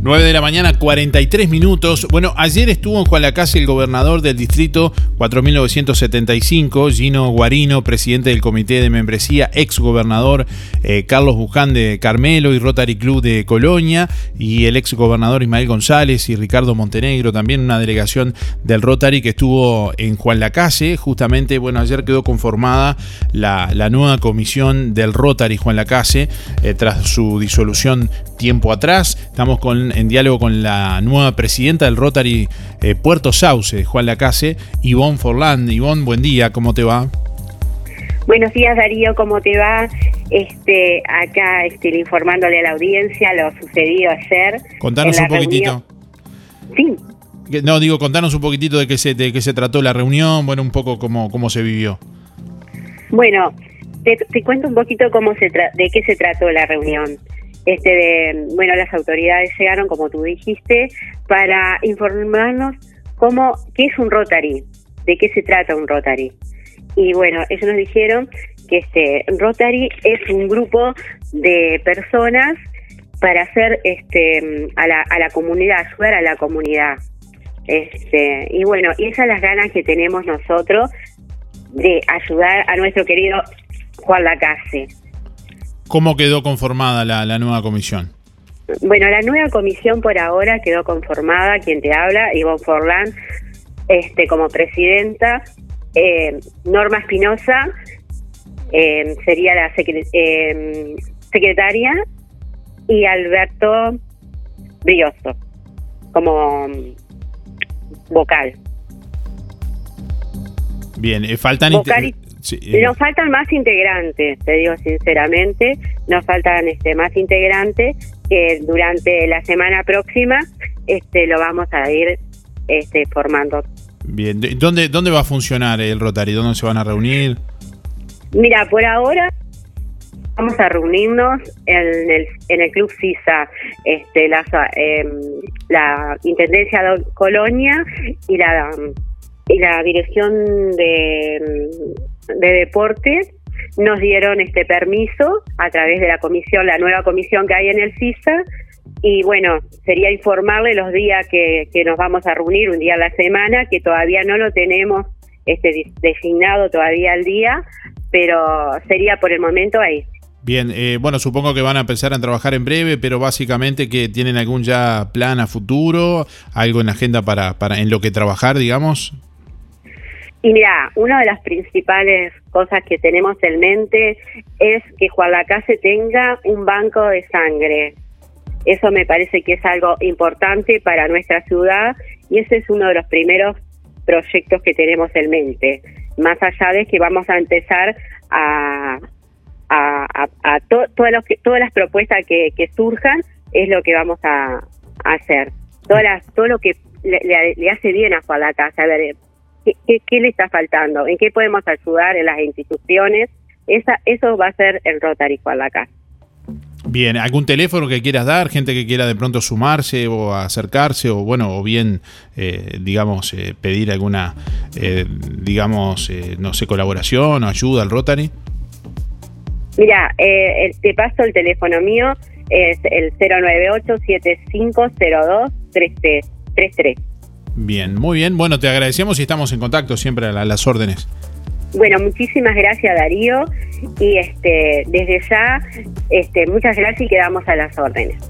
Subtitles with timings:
[0.00, 2.06] 9 de la mañana, 43 minutos.
[2.08, 8.40] Bueno, ayer estuvo en Juan Lacase el gobernador del distrito 4975, Gino Guarino, presidente del
[8.40, 10.46] comité de membresía, ex gobernador
[10.84, 14.08] eh, Carlos Buján de Carmelo y Rotary Club de Colonia,
[14.38, 19.30] y el ex gobernador Ismael González y Ricardo Montenegro, también una delegación del Rotary que
[19.30, 20.96] estuvo en Juan Lacase.
[20.96, 22.96] Justamente, bueno, ayer quedó conformada
[23.32, 26.28] la, nueva comisión del Rotary Juan Lacase
[26.62, 29.18] eh, tras su disolución tiempo atrás.
[29.38, 32.48] Estamos con, en diálogo con la nueva presidenta del Rotary
[32.82, 35.70] eh, Puerto Sauce, Juan Lacase, Ivonne Forlán.
[35.70, 37.06] Ivonne, buen día, ¿cómo te va?
[38.26, 39.88] Buenos días Darío, ¿cómo te va?
[40.30, 44.60] Este, acá este, informándole a la audiencia lo sucedido ayer.
[44.80, 45.84] Contanos un poquitito.
[46.76, 46.96] Sí.
[47.62, 50.62] No, digo, contanos un poquitito de qué se, de qué se trató la reunión, bueno,
[50.62, 52.00] un poco cómo, cómo se vivió.
[53.10, 53.52] Bueno,
[54.02, 57.18] te, cuento un poquito cómo se de qué se trató la reunión.
[57.68, 60.88] Este, de, bueno, las autoridades llegaron, como tú dijiste,
[61.26, 62.76] para informarnos
[63.16, 64.64] cómo, qué es un Rotary,
[65.04, 66.32] de qué se trata un Rotary.
[66.96, 68.30] Y bueno, ellos nos dijeron
[68.70, 70.94] que este Rotary es un grupo
[71.32, 72.54] de personas
[73.20, 76.96] para hacer este a la, a la comunidad, ayudar a la comunidad.
[77.66, 80.90] Este, y bueno, esas las ganas que tenemos nosotros
[81.72, 83.42] de ayudar a nuestro querido
[83.98, 84.86] Juan Lacase.
[85.88, 88.12] ¿Cómo quedó conformada la, nueva comisión?
[88.82, 93.14] Bueno, la nueva comisión por ahora quedó conformada, quien te habla, Ivonne Forlán,
[93.88, 95.42] este, como presidenta,
[95.94, 97.70] eh, Norma Espinosa
[98.70, 99.72] eh, sería la
[100.12, 100.96] eh,
[101.32, 101.90] secretaria
[102.86, 103.98] y Alberto
[104.84, 105.34] Brioso
[106.12, 106.68] como
[108.10, 108.52] vocal.
[110.98, 111.72] Bien, faltan...
[112.82, 117.96] Nos faltan más integrantes, te digo sinceramente, nos faltan este más integrantes
[118.28, 120.38] que durante la semana próxima
[120.86, 122.18] este lo vamos a ir
[122.68, 123.62] este formando.
[124.04, 126.32] Bien, ¿dónde dónde va a funcionar el Rotary?
[126.32, 127.36] ¿Dónde se van a reunir?
[128.32, 129.32] Mira, por ahora
[130.38, 133.50] vamos a reunirnos en el, en el Club CISA,
[133.84, 134.44] este, la,
[134.76, 135.08] em,
[135.68, 137.84] la Intendencia de Colonia
[138.28, 138.70] y la,
[139.48, 141.37] y la Dirección de
[142.38, 143.30] de Deportes
[143.76, 147.80] nos dieron este permiso a través de la comisión, la nueva comisión que hay en
[147.80, 148.44] el CISA,
[149.02, 153.10] y bueno, sería informarle los días que, nos vamos a reunir, un día a la
[153.10, 155.06] semana, que todavía no lo tenemos
[155.46, 157.62] este designado todavía al día,
[158.10, 160.04] pero sería por el momento ahí.
[160.42, 164.08] Bien, eh, bueno, supongo que van a empezar a trabajar en breve, pero básicamente que
[164.08, 168.56] tienen algún ya plan a futuro, algo en agenda para, para en lo que trabajar,
[168.56, 169.14] digamos.
[170.42, 174.16] Y mira, una de las principales cosas que tenemos en mente
[174.60, 177.94] es que Jualacase tenga un banco de sangre.
[178.64, 181.96] Eso me parece que es algo importante para nuestra ciudad
[182.30, 183.56] y ese es uno de los primeros
[184.06, 185.82] proyectos que tenemos en mente.
[186.16, 187.96] Más allá de que vamos a empezar
[188.30, 188.98] a,
[189.68, 193.20] a, todas, los que, todas las propuestas que, surjan,
[193.52, 194.60] es lo que vamos a,
[195.04, 195.50] hacer.
[195.86, 196.72] Todas las, todo lo que
[197.04, 198.82] le, hace bien a Jualacase.
[198.82, 199.16] A ver,
[199.64, 201.06] ¿Qué, le está faltando?
[201.06, 203.30] ¿En qué podemos ayudar en las instituciones?
[203.66, 205.88] Esa, eso va a ser el Rotary acá.
[206.90, 208.48] Bien, ¿algún teléfono que quieras dar?
[208.48, 212.00] Gente que quiera de pronto sumarse o acercarse o bueno, o bien,
[212.34, 214.34] eh, digamos, eh, pedir alguna,
[214.80, 215.04] eh,
[215.42, 218.30] digamos, no sé, colaboración o ayuda al Rotary.
[219.76, 222.14] Mira, te paso el teléfono mío,
[222.48, 227.07] es el 098 7502 33.
[227.54, 228.36] Bien, muy bien.
[228.36, 231.08] Bueno, te agradecemos y estamos en contacto siempre a, las órdenes.
[231.74, 233.44] Bueno, muchísimas gracias Darío
[234.00, 235.60] y este desde ya
[236.08, 238.27] este muchas gracias y quedamos a las órdenes.